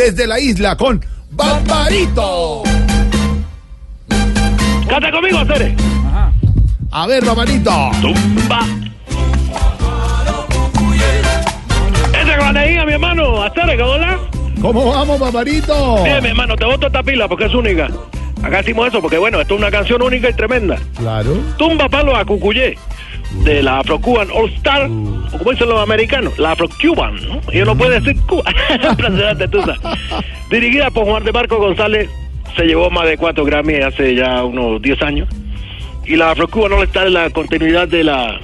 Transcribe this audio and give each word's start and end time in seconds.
desde 0.00 0.26
la 0.26 0.40
isla 0.40 0.76
con 0.78 1.04
Barbarito. 1.32 2.62
Canta 4.88 5.10
conmigo, 5.12 5.44
Cere. 5.44 5.76
A 6.90 7.06
ver, 7.06 7.22
Barbarito. 7.22 7.90
Tumba. 8.00 8.60
Esa 12.14 12.36
granadilla, 12.36 12.86
mi 12.86 12.92
hermano. 12.94 13.42
Acere, 13.42 13.76
¿cómo? 13.76 13.92
¿Cómo 14.62 14.90
vamos, 14.90 15.20
Barbarito? 15.20 16.02
Bien, 16.02 16.22
mi 16.22 16.30
hermano, 16.30 16.56
te 16.56 16.64
boto 16.64 16.86
esta 16.86 17.02
pila 17.02 17.28
porque 17.28 17.44
es 17.44 17.54
única. 17.54 17.88
Acá 18.42 18.60
hicimos 18.60 18.88
eso 18.88 19.02
porque, 19.02 19.18
bueno, 19.18 19.38
esto 19.38 19.54
es 19.54 19.60
una 19.60 19.70
canción 19.70 20.00
única 20.00 20.30
y 20.30 20.32
tremenda. 20.32 20.78
Claro. 20.96 21.36
Tumba 21.58 21.90
palo 21.90 22.16
a 22.16 22.24
Cucuyé, 22.24 22.78
de 23.44 23.62
la 23.62 23.78
Afro-Cuban 23.78 24.28
All-Star, 24.30 24.90
o 24.90 25.38
como 25.38 25.50
dicen 25.52 25.68
los 25.68 25.80
americanos, 25.80 26.38
la 26.38 26.52
Afro-Cuban, 26.52 27.16
¿no? 27.26 27.40
Ellos 27.52 27.66
no 27.66 27.76
pueden 27.76 28.02
decir 28.02 28.20
Cuba. 28.26 28.44
Impresionante, 28.90 29.48
tú 29.48 29.60
sabes. 29.62 29.80
Dirigida 30.50 30.90
por 30.90 31.04
Juan 31.04 31.24
de 31.24 31.32
Marco 31.32 31.58
González, 31.58 32.10
se 32.56 32.64
llevó 32.64 32.90
más 32.90 33.06
de 33.06 33.16
cuatro 33.16 33.44
Grammy 33.44 33.74
hace 33.76 34.14
ya 34.14 34.44
unos 34.44 34.82
10 34.82 35.02
años. 35.02 35.28
Y 36.04 36.16
la 36.16 36.32
Afro-Cuban 36.32 36.72
All-Star 36.72 37.06
es 37.06 37.12
la 37.12 37.30
continuidad 37.30 37.88
de 37.88 38.04
la, 38.04 38.40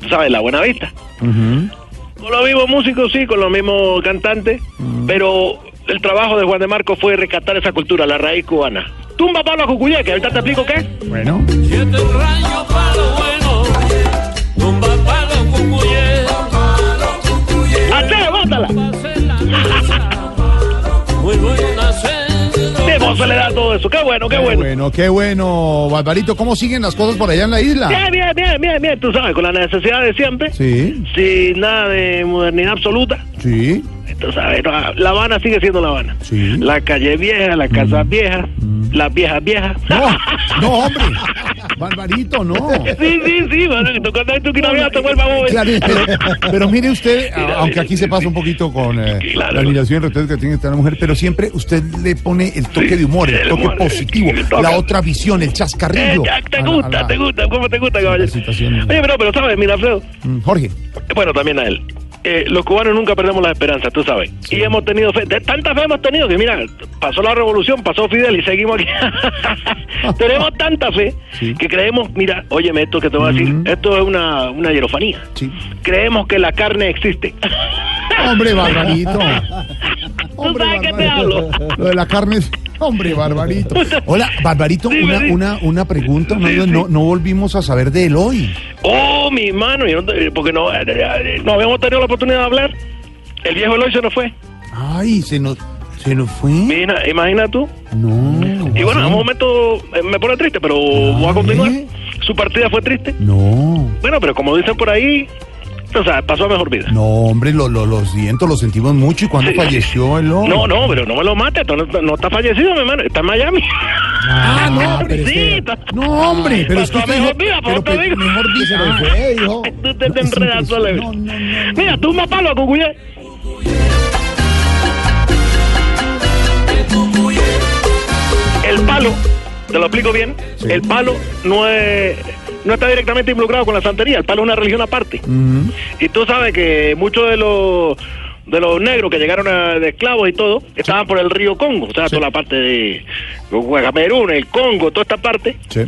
tú 0.00 0.08
¿sabes? 0.08 0.30
La 0.30 0.40
Buena 0.40 0.60
Vista. 0.62 0.92
Con 1.18 2.32
los 2.32 2.44
mismos 2.44 2.68
músicos, 2.68 3.12
sí, 3.12 3.26
con 3.26 3.40
los 3.40 3.50
mismos 3.50 4.02
cantantes, 4.02 4.60
pero 5.06 5.60
el 5.86 6.00
trabajo 6.02 6.36
de 6.36 6.44
Juan 6.44 6.60
de 6.60 6.66
Marco 6.66 6.96
fue 6.96 7.16
rescatar 7.16 7.56
esa 7.56 7.72
cultura, 7.72 8.06
la 8.06 8.18
raíz 8.18 8.44
cubana. 8.44 8.86
Tumba 9.16 9.42
palo 9.42 9.64
a 9.64 9.66
Cucuyé, 9.66 10.04
que 10.04 10.10
ahorita 10.12 10.30
te 10.30 10.38
explico 10.38 10.64
qué. 10.64 10.86
Bueno. 11.06 11.44
Rayo 11.48 12.66
palo 12.68 13.14
bueno, 13.16 13.37
le 23.28 23.34
da 23.34 23.48
todo 23.50 23.74
eso! 23.74 23.88
¡Qué 23.88 24.02
bueno, 24.02 24.28
qué 24.28 24.36
Qué 24.36 24.42
bueno! 24.42 24.60
bueno, 24.60 24.90
qué 24.90 25.08
bueno, 25.08 25.88
Barbarito. 25.90 26.36
¿Cómo 26.36 26.56
siguen 26.56 26.82
las 26.82 26.94
cosas 26.94 27.16
por 27.16 27.30
allá 27.30 27.44
en 27.44 27.50
la 27.50 27.60
isla? 27.60 27.88
Bien, 27.88 28.10
bien, 28.10 28.30
bien, 28.34 28.60
bien, 28.60 28.82
bien, 28.82 29.00
tú 29.00 29.12
sabes, 29.12 29.34
con 29.34 29.44
la 29.44 29.52
necesidad 29.52 30.02
de 30.02 30.12
siempre, 30.14 30.52
Sí, 30.52 31.02
sin 31.14 31.60
nada 31.60 31.88
de 31.88 32.24
modernidad 32.24 32.72
absoluta. 32.72 33.18
Sí. 33.40 33.84
Sabes, 34.34 34.64
no, 34.64 34.70
La 34.94 35.10
Habana 35.10 35.38
sigue 35.38 35.60
siendo 35.60 35.80
La 35.80 35.88
Habana. 35.88 36.16
Sí. 36.22 36.56
La 36.58 36.80
calle 36.80 37.16
vieja, 37.16 37.54
las 37.54 37.70
casas 37.70 38.08
viejas, 38.08 38.46
las 38.90 39.12
viejas 39.14 39.44
viejas. 39.44 39.76
No, 39.88 40.00
no, 40.62 40.68
hombre. 40.80 41.04
Barbarito, 41.78 42.42
no. 42.42 42.54
Sí, 42.98 43.20
sí, 43.24 43.38
sí, 43.50 43.68
tú 44.02 44.10
cuando 44.12 44.32
tú 44.42 44.52
que 44.52 44.60
vieja 44.60 44.90
te 44.90 45.00
vuelva 45.00 45.24
joven. 45.24 45.46
Claro, 45.50 45.70
pero, 45.86 46.50
pero 46.50 46.68
mire 46.70 46.90
usted, 46.90 47.30
a- 47.32 47.58
aunque 47.60 47.80
aquí 47.80 47.96
se 47.96 48.08
pasa 48.08 48.26
un 48.26 48.34
poquito 48.34 48.72
con 48.72 48.98
eh, 48.98 49.18
Claro. 49.34 49.52
la 49.54 49.60
admiración 49.60 50.02
y 50.02 50.06
el 50.06 50.12
respeto 50.12 50.34
que 50.34 50.40
tiene 50.40 50.54
esta 50.56 50.70
mujer, 50.72 50.96
pero 50.98 51.14
siempre 51.14 51.50
usted 51.52 51.82
le 52.02 52.16
pone 52.16 52.52
el 52.56 52.66
toque 52.68 52.96
de 52.96 53.04
humor, 53.04 53.28
el 53.28 53.36
el 53.36 53.48
toque 53.50 53.62
humor, 53.62 53.76
positivo, 53.78 54.30
el 54.30 54.48
toque. 54.48 54.62
la 54.62 54.70
otra 54.72 55.00
visión, 55.00 55.42
el 55.42 55.50
Eh, 55.50 55.52
chascarrillo. 55.52 56.24
ya, 56.24 56.40
te 56.50 56.56
a 56.56 56.62
la- 56.62 56.68
gusta, 56.70 56.86
a 56.98 57.02
la- 57.02 57.06
te 57.06 57.16
gusta, 57.18 57.48
¿cómo 57.48 57.68
te 57.68 57.78
gusta, 57.78 58.00
caballero? 58.02 58.32
Oye, 58.48 58.84
pero, 59.02 59.14
pero, 59.18 59.32
¿sabes? 59.32 59.56
Mira, 59.58 59.74
Alfredo, 59.74 60.02
Mm, 60.24 60.40
Jorge, 60.40 60.70
bueno, 61.14 61.32
también 61.32 61.58
a 61.58 61.62
él. 61.64 61.80
Eh, 62.24 62.44
los 62.48 62.64
cubanos 62.64 62.94
nunca 62.94 63.14
perdemos 63.14 63.42
la 63.42 63.52
esperanza, 63.52 63.90
tú 63.90 64.02
sabes. 64.02 64.30
Y 64.50 64.60
hemos 64.62 64.84
tenido 64.84 65.12
fe. 65.12 65.24
De 65.24 65.40
tanta 65.40 65.74
fe 65.74 65.82
hemos 65.84 66.02
tenido 66.02 66.26
que, 66.28 66.36
mira, 66.36 66.58
pasó 67.00 67.22
la 67.22 67.34
revolución, 67.34 67.82
pasó 67.82 68.08
Fidel 68.08 68.38
y 68.38 68.42
seguimos 68.42 68.76
aquí. 68.80 68.86
Tenemos 70.18 70.52
tanta 70.58 70.90
fe 70.92 71.14
Sí. 71.38 71.54
que 71.54 71.68
creemos, 71.68 72.10
mira, 72.14 72.44
óyeme 72.48 72.82
esto 72.82 73.00
que 73.00 73.08
te 73.10 73.16
voy 73.16 73.28
a 73.30 73.32
decir, 73.32 73.54
esto 73.64 73.96
es 73.96 74.02
una, 74.02 74.50
una 74.50 74.72
hierofanía. 74.72 75.18
sí. 75.34 75.50
Creemos 75.82 76.26
que 76.26 76.38
la 76.38 76.52
carne 76.52 76.88
existe. 76.90 77.34
Hombre, 78.28 78.52
Barbarito. 78.52 79.18
¿Tú 80.36 80.54
sabes 80.58 80.80
qué 80.82 80.92
te 80.92 81.08
hablo? 81.08 81.50
Lo 81.76 81.84
de 81.84 81.94
la 81.94 82.06
carne 82.06 82.36
es... 82.38 82.50
Hombre, 82.78 83.14
Barbarito. 83.14 83.74
Hola, 84.06 84.30
Barbarito, 84.42 84.88
una, 84.88 85.18
una, 85.30 85.58
una 85.62 85.84
pregunta. 85.84 86.36
Sí, 86.38 86.60
sí. 86.60 86.70
No, 86.70 86.88
no 86.88 87.00
volvimos 87.00 87.54
a 87.56 87.62
saber 87.62 87.90
de 87.90 88.06
él 88.06 88.16
hoy. 88.16 88.54
Oh, 88.82 89.30
mi 89.30 89.52
mano, 89.52 89.84
porque 90.34 90.52
no, 90.52 90.72
eh, 90.72 90.84
eh, 90.86 91.40
no 91.44 91.54
habíamos 91.54 91.80
tenido 91.80 91.98
la 92.00 92.06
oportunidad 92.06 92.38
de 92.38 92.44
hablar. 92.44 92.74
El 93.44 93.54
viejo 93.54 93.74
Eloy 93.74 93.92
se 93.92 94.00
nos 94.00 94.14
fue. 94.14 94.32
Ay, 94.72 95.22
se 95.22 95.40
nos, 95.40 95.58
se 95.96 96.14
nos 96.14 96.30
fue. 96.30 96.50
Mira, 96.50 97.08
imagina 97.08 97.48
tú. 97.48 97.68
No. 97.96 98.70
Y 98.74 98.82
bueno, 98.82 99.00
en 99.00 99.06
un 99.06 99.12
momento 99.12 99.76
eh, 99.94 100.02
me 100.02 100.18
pone 100.18 100.36
triste, 100.36 100.60
pero 100.60 100.76
voy 100.76 101.26
a 101.26 101.34
continuar. 101.34 101.70
Su 102.20 102.34
partida 102.34 102.68
fue 102.70 102.82
triste. 102.82 103.14
No. 103.18 103.88
Bueno, 104.00 104.20
pero 104.20 104.34
como 104.34 104.56
dicen 104.56 104.76
por 104.76 104.90
ahí, 104.90 105.26
o 105.94 106.04
sea, 106.04 106.20
pasó 106.22 106.44
a 106.44 106.48
mejor 106.48 106.68
vida. 106.70 106.88
No, 106.92 107.02
hombre, 107.02 107.52
lo, 107.52 107.68
lo, 107.68 107.86
lo 107.86 108.04
siento, 108.04 108.46
lo 108.46 108.56
sentimos 108.56 108.94
mucho. 108.94 109.24
¿Y 109.24 109.28
cuándo 109.28 109.50
Sí. 109.50 109.56
falleció 109.56 110.18
el 110.18 110.30
hombre? 110.32 110.54
No, 110.56 110.66
no, 110.66 110.86
pero 110.88 111.06
no 111.06 111.16
me 111.16 111.24
lo 111.24 111.34
mates, 111.34 111.66
no, 111.66 111.76
no- 111.76 112.02
no 112.02 112.14
está 112.14 112.28
fallecido, 112.30 112.72
mi 112.74 112.80
hermano, 112.80 113.02
está 113.02 113.20
en 113.20 113.26
Miami. 113.26 113.60
Ah, 114.30 114.68
no, 114.70 114.98
pero 115.08 115.22
es 115.22 115.28
sí, 115.28 115.34
que- 115.34 115.56
está- 115.58 115.78
No, 115.94 116.02
hombre, 116.30 116.64
pero 116.68 116.80
es 116.80 116.90
que 116.90 116.98
Pasó 116.98 117.12
a 117.12 117.16
mejor 117.16 117.36
dijo- 117.36 117.38
vida, 117.44 117.60
por 117.62 117.70
pero 117.72 117.82
te 117.84 117.90
pe- 117.96 118.02
digo. 118.04 118.16
mejor 118.16 118.46
dice, 118.54 118.74
Ah. 118.76 118.98
se 118.98 119.04
fue, 119.06 119.32
hijo. 119.42 119.62
Tú 119.82 119.94
te, 119.94 120.10
te 120.10 120.20
enredas. 120.20 120.68
No, 120.70 120.78
no, 120.78 121.12
no. 121.12 121.72
Mira, 121.76 121.96
tú 121.98 122.12
más 122.14 122.28
palo 122.28 122.50
a 122.50 122.54
Cucuyé. 122.54 122.94
El 128.64 128.80
palo, 128.82 129.10
te 129.68 129.74
lo 129.78 129.86
explico 129.86 130.12
bien, 130.12 130.34
Sí. 130.56 130.66
el 130.70 130.82
palo 130.82 131.14
no 131.44 131.66
es 131.66 132.16
no 132.64 132.74
está 132.74 132.88
directamente 132.88 133.30
involucrado 133.32 133.64
con 133.64 133.74
la 133.74 133.80
santería, 133.82 134.18
el 134.18 134.24
palo 134.24 134.42
es 134.42 134.44
una 134.44 134.56
religión 134.56 134.80
aparte. 134.82 135.20
Ujú. 135.22 135.72
Y 136.00 136.08
tú 136.08 136.24
sabes 136.26 136.52
que 136.52 136.94
muchos 136.96 137.28
de 137.30 137.36
los 137.36 137.96
de 138.46 138.60
los 138.60 138.80
negros 138.80 139.10
que 139.10 139.18
llegaron 139.18 139.46
a- 139.46 139.78
de 139.78 139.90
esclavos 139.90 140.26
y 140.26 140.32
todo, 140.32 140.62
estaban 140.74 141.06
por 141.06 141.18
el 141.18 141.28
río 141.28 141.56
Congo, 141.58 141.86
o 141.86 141.92
sea, 141.92 142.06
toda 142.08 142.22
la 142.22 142.30
parte 142.30 142.56
de 142.56 143.04
Camerún, 143.50 144.30
el 144.30 144.46
Congo, 144.46 144.90
toda 144.90 145.02
esta 145.02 145.16
parte. 145.18 145.56
Sí. 145.68 145.82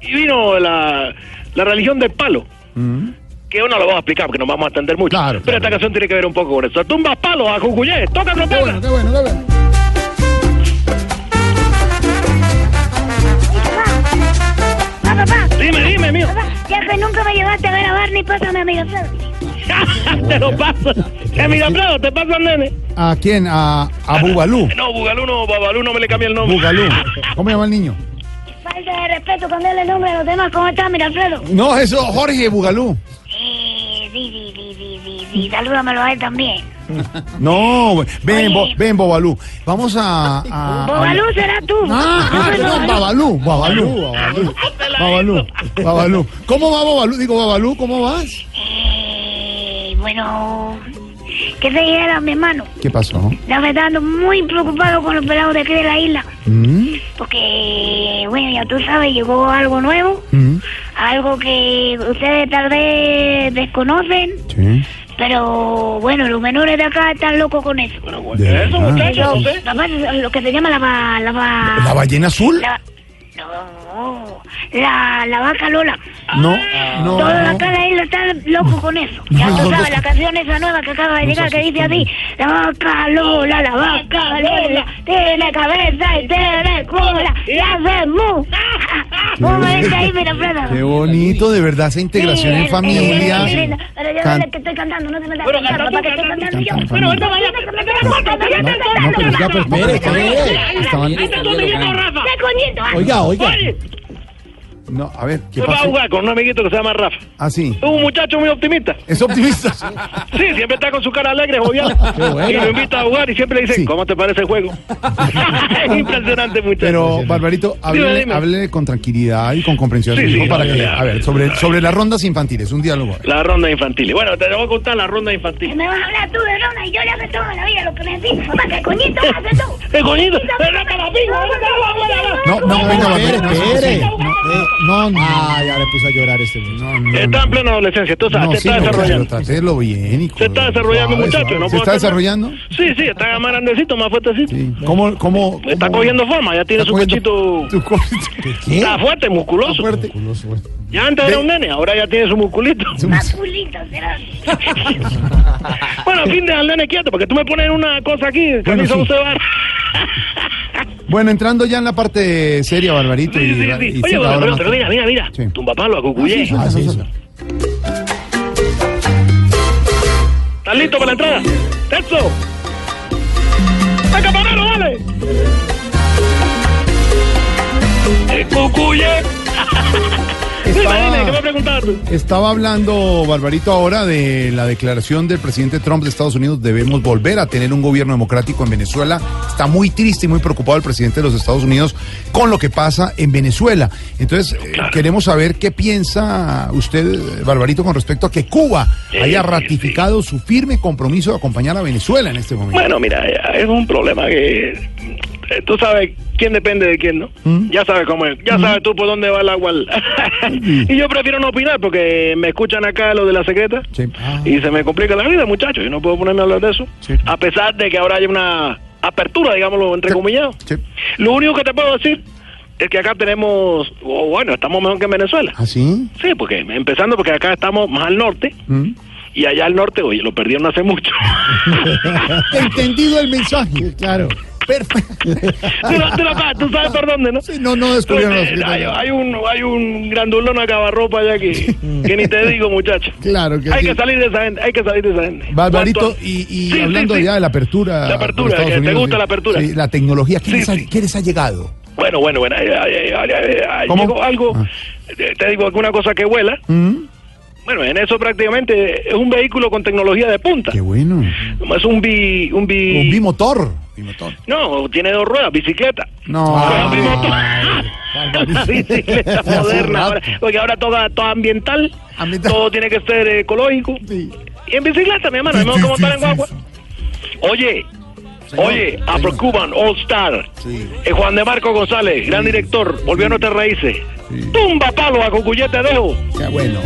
Y 0.00 0.14
vino 0.14 0.58
la, 0.60 1.12
la 1.56 1.64
religión 1.64 1.98
del 1.98 2.10
palo, 2.12 2.46
Ujú. 2.76 3.12
que 3.50 3.58
no 3.58 3.66
lo 3.66 3.78
vamos 3.78 3.94
a 3.94 3.98
explicar 3.98 4.26
porque 4.26 4.38
nos 4.38 4.46
vamos 4.46 4.66
a 4.66 4.68
entender 4.68 4.96
mucho. 4.96 5.10
Claro, 5.16 5.40
Pero 5.40 5.42
claro. 5.44 5.58
esta 5.58 5.70
canción 5.70 5.92
tiene 5.92 6.06
que 6.06 6.14
ver 6.14 6.26
un 6.26 6.32
poco 6.34 6.54
con 6.54 6.64
eso. 6.66 6.84
Tumba 6.84 7.16
palos 7.16 7.48
a 7.48 7.58
Cucuyé, 7.58 8.06
toca 8.06 8.26
Qué 8.32 8.36
trompeta. 8.36 8.60
bueno, 8.60 8.80
qué 8.80 8.88
bueno, 8.88 9.12
qué 9.12 9.20
bueno. 9.20 9.63
Papá, 16.26 16.46
ya 16.68 16.80
que 16.80 16.96
nunca 16.96 17.24
me 17.24 17.34
llevaste 17.34 17.68
a 17.68 17.72
ver 17.72 17.84
a 17.84 17.92
Barney, 17.92 18.22
pásame 18.22 18.60
a 18.60 18.64
Miraflores. 18.64 19.10
te 20.28 20.38
lo 20.38 20.56
paso. 20.56 20.92
Que 21.32 21.48
mira, 21.48 21.70
Prado, 21.70 21.98
te 21.98 22.12
paso 22.12 22.34
al 22.34 22.44
nene. 22.44 22.72
¿A 22.96 23.16
quién? 23.20 23.46
A, 23.48 23.88
a 24.06 24.18
Bugalú. 24.20 24.68
No, 24.76 24.92
Bugalú 24.92 25.26
no, 25.26 25.46
Babalú 25.46 25.82
no 25.82 25.92
me 25.94 26.00
le 26.00 26.08
cambia 26.08 26.28
el 26.28 26.34
nombre. 26.34 26.56
Bugalú. 26.56 26.88
¿Cómo 27.34 27.50
llama 27.50 27.64
el 27.64 27.70
niño? 27.70 27.94
Falta 28.62 29.02
de 29.02 29.08
respeto, 29.08 29.48
cambiarle 29.48 29.82
el 29.82 29.88
nombre 29.88 30.10
a 30.10 30.18
los 30.18 30.26
demás. 30.26 30.50
¿Cómo 30.52 30.68
está, 30.68 30.88
Miraflores? 30.88 31.50
No, 31.50 31.76
eso, 31.76 31.98
Jorge 31.98 32.48
Bugalú. 32.48 32.96
Sí, 33.26 34.08
sí, 34.12 34.30
sí, 34.32 34.52
sí, 34.54 34.74
sí, 34.76 35.00
sí, 35.04 35.26
sí. 35.32 35.50
Salúdamelo 35.50 36.00
a 36.02 36.12
él 36.12 36.18
también. 36.18 36.64
No, 37.38 38.04
ven. 38.22 38.52
Bo- 38.52 38.68
ven, 38.76 38.96
Bobalú. 38.96 39.36
Vamos 39.66 39.96
a. 39.96 40.38
a- 40.40 40.84
a- 40.84 40.86
Bobalú 40.86 41.22
será 41.34 41.60
tú. 41.66 41.74
Ah, 41.90 42.28
ah, 42.32 42.48
perdón, 42.50 42.86
Babalú, 42.86 43.38
Babalú, 43.40 44.02
Babalú, 44.02 44.54
Babalú, 44.98 45.46
Babalú. 45.82 46.26
¿Cómo 46.46 46.70
va 46.70 46.84
Babalú? 46.84 47.16
Digo, 47.16 47.36
Babalú, 47.36 47.76
¿cómo 47.76 48.02
vas? 48.02 48.24
Eh, 48.54 49.94
bueno, 49.98 50.76
¿qué 51.60 51.70
te 51.70 51.80
dijera, 51.80 52.20
mi 52.20 52.32
hermano? 52.32 52.64
¿Qué 52.82 52.90
pasó? 52.90 53.30
La 53.48 53.60
verdad, 53.60 53.86
ando 53.86 54.00
muy 54.02 54.42
preocupado 54.42 55.02
con 55.02 55.16
los 55.16 55.24
pelados 55.26 55.54
de 55.54 55.60
aquí 55.60 55.72
de 55.74 55.82
la 55.82 55.98
isla. 55.98 56.24
¿Mm? 56.46 56.86
Porque, 57.16 58.26
bueno, 58.28 58.50
ya 58.52 58.64
tú 58.66 58.78
sabes, 58.84 59.12
llegó 59.14 59.46
algo 59.48 59.80
nuevo. 59.80 60.22
¿Mm? 60.32 60.56
Algo 60.96 61.38
que 61.38 61.98
ustedes 62.10 62.48
tal 62.50 62.68
vez 62.68 63.52
desconocen. 63.54 64.30
Sí. 64.54 64.84
Pero, 65.16 65.98
bueno, 66.00 66.28
los 66.28 66.40
menores 66.40 66.76
de 66.76 66.84
acá 66.84 67.12
están 67.12 67.38
locos 67.38 67.62
con 67.62 67.78
eso. 67.78 68.00
¿De 68.36 68.64
Eso, 68.64 68.80
muchachos, 68.80 69.38
lo 70.14 70.30
que 70.30 70.42
se 70.42 70.52
llama 70.52 70.70
la 70.70 70.78
va... 70.78 71.20
La, 71.20 71.32
va, 71.32 71.76
¿La 71.84 71.94
ballena 71.94 72.26
azul? 72.26 72.60
la- 72.60 72.80
no, 73.36 74.40
la, 74.72 75.26
la 75.26 75.40
vaca 75.40 75.68
Lola. 75.68 75.98
No, 76.36 76.56
no. 77.04 77.16
Todos 77.18 77.34
no. 77.42 77.50
acá 77.50 77.66
en 77.66 77.72
la 77.74 77.88
isla 77.88 78.02
están 78.04 78.42
locos 78.46 78.80
con 78.80 78.96
eso. 78.96 79.22
Ya 79.30 79.46
No, 79.48 79.56
tú 79.64 79.70
sabes, 79.70 79.90
no. 79.90 79.96
la 79.96 80.02
canción 80.02 80.36
esa 80.36 80.58
nueva 80.60 80.80
que 80.82 80.90
acaba 80.92 81.18
de 81.18 81.26
llegar 81.26 81.50
que 81.50 81.58
dice 81.58 81.82
así. 81.82 82.06
La 82.38 82.46
vaca 82.46 83.08
Lola, 83.08 83.62
la 83.62 83.70
vaca 83.74 84.40
Lola, 84.40 84.86
tiene 85.04 85.52
cabeza 85.52 86.20
y 86.22 86.28
tiene 86.28 86.86
cola 86.86 87.34
y 87.46 87.58
hace 87.58 88.06
mu. 88.06 88.44
Qué 90.72 90.82
bonito, 90.82 91.50
de 91.50 91.60
verdad, 91.60 91.88
esa 91.88 92.00
integración 92.00 92.54
Sí, 92.54 92.60
en 92.60 92.68
familia. 92.68 93.44
Pero 93.94 94.10
yo 94.10 94.24
no 94.24 94.36
sé 94.36 94.50
que 94.50 94.58
estoy 94.58 94.74
cantando, 94.74 95.10
no 95.10 95.20
se 95.20 95.28
me 95.28 95.36
da 95.36 95.44
Bueno, 95.44 95.60
papá, 95.60 96.02
que 96.02 96.08
estoy 96.08 96.28
cantando 96.28 96.60
yo. 96.60 96.74
Bueno, 96.88 97.08
vaya, 97.08 97.52
No, 97.52 99.12
pero 99.16 99.64
pues, 99.66 99.66
ah? 102.78 102.92
Oiga, 102.94 103.22
oiga. 103.22 103.56
No, 104.90 105.10
a 105.18 105.24
ver, 105.24 105.40
¿qué 105.52 105.60
va 105.62 105.74
a 105.74 105.78
jugar 105.78 106.08
con 106.10 106.24
un 106.24 106.28
amiguito 106.30 106.62
que 106.62 106.70
se 106.70 106.76
llama 106.76 106.92
Rafa. 106.92 107.16
Ah, 107.38 107.48
sí. 107.50 107.76
Es 107.80 107.88
un 107.88 108.02
muchacho 108.02 108.38
muy 108.38 108.48
optimista. 108.48 108.94
Es 109.06 109.20
optimista. 109.22 109.72
Sí, 110.34 110.44
siempre 110.56 110.74
está 110.74 110.90
con 110.90 111.02
su 111.02 111.10
cara 111.12 111.30
alegre, 111.30 111.58
jovial. 111.60 111.96
bueno. 112.16 112.50
Y 112.50 112.52
lo 112.54 112.70
invita 112.70 113.00
a 113.00 113.04
jugar 113.04 113.30
y 113.30 113.34
siempre 113.36 113.56
le 113.60 113.66
dice, 113.66 113.74
Sí. 113.74 113.84
¿cómo 113.84 114.04
te 114.04 114.14
parece 114.16 114.40
el 114.40 114.46
juego? 114.46 114.72
es 115.86 115.96
impresionante, 115.96 116.60
muchacho. 116.60 116.80
Pero, 116.86 117.24
Barbarito, 117.26 117.76
háblele 117.82 118.68
con 118.70 118.84
tranquilidad 118.84 119.52
y 119.54 119.62
con 119.62 119.76
comprensión. 119.76 120.16
Sí, 120.16 120.46
para 120.48 120.64
no, 120.64 120.72
que, 120.72 120.78
ya. 120.78 120.94
a 120.98 121.04
ver, 121.04 121.22
sobre, 121.22 121.54
sobre 121.56 121.80
las 121.80 121.94
rondas 121.94 122.24
infantiles, 122.24 122.72
un 122.72 122.82
diálogo. 122.82 123.16
La 123.24 123.42
ronda 123.42 123.70
infantil. 123.70 124.12
Bueno, 124.12 124.36
te 124.36 124.52
voy 124.54 124.64
a 124.64 124.66
contar 124.68 124.96
la 124.96 125.06
ronda 125.06 125.30
Que 125.30 125.36
infantil. 125.36 125.76
me 125.76 125.86
vas 125.86 125.98
a 126.00 126.04
hablar 126.04 126.30
tú 126.30 126.38
de 126.40 126.58
Ronda 126.58 126.86
y 126.86 126.90
yo 126.90 127.00
le 127.02 127.10
hago 127.10 127.32
toda 127.32 127.54
la 127.54 127.64
vida 127.64 127.84
lo 127.84 127.94
que 127.94 128.04
me 128.04 128.20
dices. 128.20 128.46
Papá, 128.48 128.62
¿qué 128.68 128.82
coñito 128.82 129.20
haces 129.22 129.58
tú? 129.58 129.96
¡Eh, 129.96 130.02
coñito! 130.02 130.36
¡Eh, 130.38 130.70
raca 130.72 130.96
la 130.96 131.12
pinga! 131.12 131.40
No, 132.46 132.60
no, 132.60 132.88
venga, 132.88 133.08
Barbarito. 133.08 133.42
no, 133.42 133.50
espere. 133.52 133.98
no, 134.00 134.18
no, 134.18 134.24
no, 134.24 134.33
Ah, 134.46 135.62
ya 135.64 135.78
le 135.78 135.84
puso 135.92 136.06
a 136.06 136.10
llorar 136.10 136.40
este 136.40 136.58
muchacho. 136.60 136.84
no, 136.84 137.00
no, 137.00 137.18
Está 137.18 137.42
en 137.44 137.50
plena 137.50 137.70
adolescencia, 137.70 138.16
tú 138.16 138.28
sabes, 138.30 138.46
No, 138.48 138.54
se 138.54 138.60
sí, 138.60 138.68
está 138.68 138.80
no, 138.80 138.86
desarrollando. 138.86 139.28
pero 139.46 139.78
bien. 139.78 140.22
y 140.22 140.28
Se 140.30 140.44
está 140.46 140.66
desarrollando, 140.66 141.08
suave, 141.16 141.26
muchacho. 141.26 141.44
suave. 141.48 141.58
No 141.60 141.68
¿Se 141.70 141.76
está 141.76 141.92
desarrollando? 141.92 142.50
Sí, 142.70 142.94
sí, 142.96 143.02
está 143.04 143.38
más 143.38 143.52
grandecito, 143.52 143.96
más 143.96 144.08
fuertecito. 144.10 144.54
Sí. 144.54 144.72
¿Cómo, 144.84 145.14
cómo, 145.18 145.60
Está 145.66 145.86
cómo- 145.86 145.98
cogiendo 145.98 146.26
forma, 146.26 146.54
ya 146.54 146.64
tiene 146.64 146.82
está 146.82 146.90
su 146.90 146.92
cogiendo- 146.98 147.14
pechito. 147.14 147.68
tu 147.70 147.82
co- 147.82 148.00
¿Qué? 148.66 148.76
Está 148.78 148.98
fuerte, 148.98 149.28
musculoso. 149.30 149.82
fuerte. 149.82 150.12
Ya 150.90 151.06
antes 151.06 151.26
era 151.26 151.38
un 151.40 151.46
nene, 151.46 151.70
ahora 151.70 151.96
ya 151.96 152.06
tiene 152.06 152.28
su 152.28 152.36
musculito. 152.36 152.84
Masculito, 153.08 153.78
será. 153.90 154.18
Bueno, 156.04 156.24
fin 156.26 156.44
de 156.46 156.52
al 156.52 156.66
nene 156.66 156.86
quieto, 156.86 157.10
porque 157.10 157.26
tú 157.26 157.34
me 157.34 157.44
pones 157.44 157.70
una 157.70 158.00
cosa 158.02 158.28
aquí, 158.28 158.52
camisa 158.64 158.94
sí. 158.94 159.00
un 159.00 159.06
cebar. 159.06 159.38
Bueno, 161.08 161.30
entrando 161.30 161.66
ya 161.66 161.78
en 161.78 161.84
la 161.84 161.92
parte 161.92 162.64
seria, 162.64 162.92
Barbarito. 162.92 163.38
Sí, 163.38 163.44
y, 163.44 163.54
sí, 163.54 163.62
y 163.62 163.92
sí. 163.92 164.02
sí, 164.08 164.16
Oye, 164.16 164.18
la 164.18 164.56
pero, 164.56 164.70
mira, 164.70 164.88
mira, 164.88 165.06
mira. 165.06 165.30
Sí. 165.32 165.46
Tu 165.48 165.64
papá 165.64 165.86
lo 165.88 165.98
acucuyé. 165.98 166.48
Ah, 166.56 166.70
sí, 166.70 166.88
sí. 166.88 166.98
¿Estás 170.58 170.76
listo 170.76 170.98
para 170.98 171.06
la 171.06 171.12
entrada? 171.12 171.42
¡Texto! 171.90 172.30
Estaba-. 180.76 181.14
Estaba 182.10 182.50
hablando, 182.50 183.24
Barbarito, 183.26 183.72
ahora 183.72 184.04
de 184.04 184.50
la 184.52 184.66
declaración 184.66 185.28
del 185.28 185.38
presidente 185.38 185.80
Trump 185.80 186.02
de 186.02 186.10
Estados 186.10 186.34
Unidos. 186.34 186.62
Debemos 186.62 187.02
volver 187.02 187.38
a 187.38 187.46
tener 187.46 187.72
un 187.72 187.82
gobierno 187.82 188.12
democrático 188.12 188.64
en 188.64 188.70
Venezuela. 188.70 189.20
Está 189.48 189.66
muy 189.66 189.90
triste 189.90 190.26
y 190.26 190.28
muy 190.28 190.40
preocupado 190.40 190.76
el 190.76 190.82
presidente 190.82 191.20
de 191.20 191.28
los 191.28 191.34
Estados 191.34 191.64
Unidos 191.64 191.94
con 192.32 192.50
lo 192.50 192.58
que 192.58 192.70
pasa 192.70 193.14
en 193.16 193.32
Venezuela. 193.32 193.90
Entonces, 194.18 194.52
eh, 194.54 194.72
queremos 194.92 195.24
saber 195.24 195.56
qué 195.56 195.70
piensa 195.70 196.70
usted, 196.72 197.14
eh, 197.14 197.44
Barbarito, 197.44 197.84
con 197.84 197.94
respecto 197.94 198.26
a 198.26 198.30
que 198.30 198.46
Cuba 198.46 198.88
Sí, 199.10 199.18
haya 199.18 199.42
sí, 199.42 199.48
ratificado 199.48 200.22
su 200.22 200.38
firme 200.38 200.78
compromiso 200.78 201.30
de 201.30 201.36
acompañar 201.36 201.76
a 201.76 201.82
Venezuela 201.82 202.30
en 202.30 202.36
este 202.36 202.54
momento. 202.54 202.78
Bueno, 202.78 202.98
mira, 202.98 203.24
es 203.54 203.66
un 203.66 203.86
problema 203.86 204.26
que 204.26 204.70
eh, 204.70 205.62
tú 205.64 205.76
sabes 205.78 206.10
quién 206.36 206.52
depende 206.52 206.86
de 206.86 206.98
quién, 206.98 207.18
¿no? 207.18 207.30
¿Mm? 207.44 207.70
Ya 207.70 207.84
sabes 207.84 208.06
cómo 208.06 208.26
es, 208.26 208.38
ya 208.44 208.58
sabes 208.58 208.82
tú 208.82 208.94
por 208.94 209.06
dónde 209.06 209.30
va 209.30 209.40
el 209.40 209.48
agua. 209.48 209.72
y 210.50 210.96
yo 210.96 211.08
prefiero 211.08 211.38
no 211.40 211.48
opinar 211.48 211.80
porque 211.80 212.34
me 212.36 212.48
escuchan 212.48 212.84
acá 212.84 213.14
lo 213.14 213.26
de 213.26 213.32
la 213.32 213.44
secreta 213.44 213.82
Sí. 213.92 214.04
y 214.44 214.58
se 214.60 214.70
me 214.70 214.84
complica 214.84 215.16
la 215.16 215.26
vida, 215.28 215.46
muchachos, 215.46 215.84
y 215.86 215.90
no 215.90 216.00
puedo 216.00 216.18
ponerme 216.18 216.40
a 216.40 216.44
hablar 216.44 216.60
de 216.60 216.70
eso. 216.70 216.86
Sí. 217.00 217.14
A 217.26 217.36
pesar 217.36 217.74
de 217.76 217.90
que 217.90 217.98
ahora 217.98 218.16
hay 218.16 218.26
una 218.26 218.78
apertura, 219.02 219.54
digámoslo, 219.54 219.94
entre 219.94 220.12
comillas. 220.12 220.54
Sí. 220.64 220.76
Lo 221.18 221.32
único 221.32 221.54
que 221.54 221.64
te 221.64 221.74
puedo 221.74 221.96
decir 221.96 222.22
es 222.78 222.88
que 222.88 222.98
acá 222.98 223.14
tenemos, 223.14 223.92
o 224.02 224.26
bueno, 224.28 224.54
estamos 224.54 224.82
mejor 224.82 224.98
que 224.98 225.04
en 225.04 225.10
Venezuela. 225.12 225.52
¿Ah, 225.56 225.66
sí? 225.66 226.08
Sí, 226.20 226.34
porque 226.36 226.58
empezando 226.58 227.16
porque 227.16 227.32
acá 227.32 227.52
estamos 227.52 227.88
más 227.88 228.06
al 228.06 228.16
norte 228.16 228.52
¿Mm? 228.66 228.90
y 229.34 229.46
allá 229.46 229.66
al 229.66 229.74
norte, 229.76 230.02
oye, 230.02 230.22
lo 230.22 230.32
perdieron 230.34 230.66
hace 230.66 230.82
mucho. 230.82 231.10
Entendido 232.52 233.20
el 233.20 233.28
mensaje, 233.28 233.94
claro. 233.96 234.28
Perfecto. 234.66 235.14
tú, 235.24 235.92
lo- 235.98 236.10
tú 236.10 236.22
sabes, 236.34 236.58
tú 236.58 236.68
sabes 236.70 236.90
por 236.92 237.06
dónde, 237.06 237.32
¿no? 237.32 237.40
Sí, 237.40 237.52
no, 237.60 237.76
no 237.76 237.94
descubrieron 237.94 238.34
los 238.36 238.48
Entonces, 238.48 238.68
hay, 238.68 238.82
hay 238.84 239.10
un 239.10 239.36
hay 239.50 239.62
un 239.62 240.10
grandulón 240.10 240.58
acabarropa 240.58 241.20
allá 241.20 241.38
que, 241.38 241.74
que 242.06 242.16
ni 242.16 242.26
te 242.26 242.46
digo, 242.46 242.70
muchacho. 242.70 243.10
Claro 243.20 243.60
que 243.60 243.72
hay 243.72 243.80
sí. 243.80 243.86
que 243.88 243.94
salir 243.94 244.18
de 244.18 244.26
esa 244.26 244.42
gente, 244.42 244.60
hay 244.62 244.72
que 244.72 244.82
salir 244.82 245.02
de 245.02 245.10
esa 245.12 245.22
gente. 245.22 245.46
Barbarito, 245.52 246.00
¿Cuánto- 246.00 246.18
y, 246.22 246.46
y 246.48 246.70
Sí, 246.72 246.80
hablando 246.80 247.18
ya 247.18 247.34
de 247.34 247.40
la 247.40 247.46
apertura. 247.48 248.08
La 248.08 248.14
apertura, 248.14 248.56
que 248.56 248.64
te 248.72 248.78
Unidos, 248.78 248.94
gusta 249.00 249.16
sí. 249.16 249.18
la 249.18 249.24
apertura. 249.24 249.60
La 249.74 249.88
tecnología. 249.88 250.40
¿Qué, 250.40 250.50
les, 250.52 250.68
ha, 250.68 250.76
qué 250.90 251.00
les 251.00 251.14
ha 251.16 251.20
llegado? 251.20 251.70
Bueno, 251.96 252.18
bueno, 252.20 252.40
bueno. 252.40 252.56
ay, 252.58 252.66
ay, 252.68 252.92
ay, 252.94 253.10
ay, 253.12 253.30
ay, 253.30 253.56
ay, 253.70 253.86
¿Cómo? 253.88 254.02
llegó 254.02 254.22
algo. 254.22 254.52
Ah. 254.56 254.64
eh, 255.16 255.32
Te 255.38 255.48
digo 255.50 255.66
alguna 255.66 255.92
cosa 255.92 256.12
que 256.14 256.24
vuela. 256.24 256.58
¿Mm? 256.66 256.94
Bueno, 257.64 257.82
en 257.84 257.96
eso 257.96 258.18
prácticamente 258.18 259.08
es 259.08 259.14
un 259.14 259.30
vehículo 259.30 259.70
con 259.70 259.82
tecnología 259.82 260.28
de 260.30 260.38
punta. 260.38 260.70
Qué 260.72 260.80
bueno. 260.82 261.22
Es 261.76 261.84
un 261.84 262.00
bi, 262.00 262.50
un 262.52 262.66
bi, 262.66 262.98
Un 262.98 263.10
bimotor. 263.10 263.72
bimotor. 263.96 264.32
No, 264.46 264.88
tiene 264.90 265.12
dos 265.12 265.24
ruedas, 265.24 265.50
bicicleta. 265.50 266.06
No. 266.26 266.54
Bimotor. 266.90 267.30
Barbarito. 267.30 268.66
bicicleta 268.72 269.42
moderna. 269.46 270.04
Ahora, 270.04 270.20
porque 270.40 270.58
ahora 270.58 270.76
todo, 270.76 270.96
todo 271.10 271.26
ambiental, 271.26 271.90
Ambiental. 272.18 272.52
todo 272.52 272.70
tiene 272.70 272.90
que 272.90 273.00
ser 273.00 273.26
eh, 273.28 273.40
ecológico. 273.40 273.96
Sí. 274.06 274.30
Y 274.66 274.76
en 274.76 274.84
bicicleta, 274.84 275.30
mi 275.30 275.38
hermano, 275.38 275.58
Sí, 275.60 275.64
no 275.66 275.74
sí, 275.74 275.80
como 275.80 275.94
estar 275.94 276.12
en 276.14 276.20
guagua. 276.20 276.46
Oye, 277.40 277.86
Señor, 278.48 278.66
oye, 278.66 278.90
señor. 278.92 279.10
Afro 279.10 279.36
Cuban 279.38 279.72
All 279.74 279.96
Star. 280.00 280.50
Sí. 280.62 280.86
Eh, 281.04 281.10
Juan 281.12 281.34
de 281.34 281.44
Marco 281.44 281.72
González, 281.72 282.26
gran 282.26 282.44
director, 282.44 283.02
volvió 283.06 283.26
a 283.26 283.28
nuestras 283.30 283.52
raíces. 283.54 283.96
Sí. 284.30 284.50
Tumba 284.52 284.90
palo 284.92 285.22
a 285.22 285.30
Cucuyete 285.30 285.82
dejo. 285.82 286.14
Qué 286.38 286.46
bueno. 286.48 286.80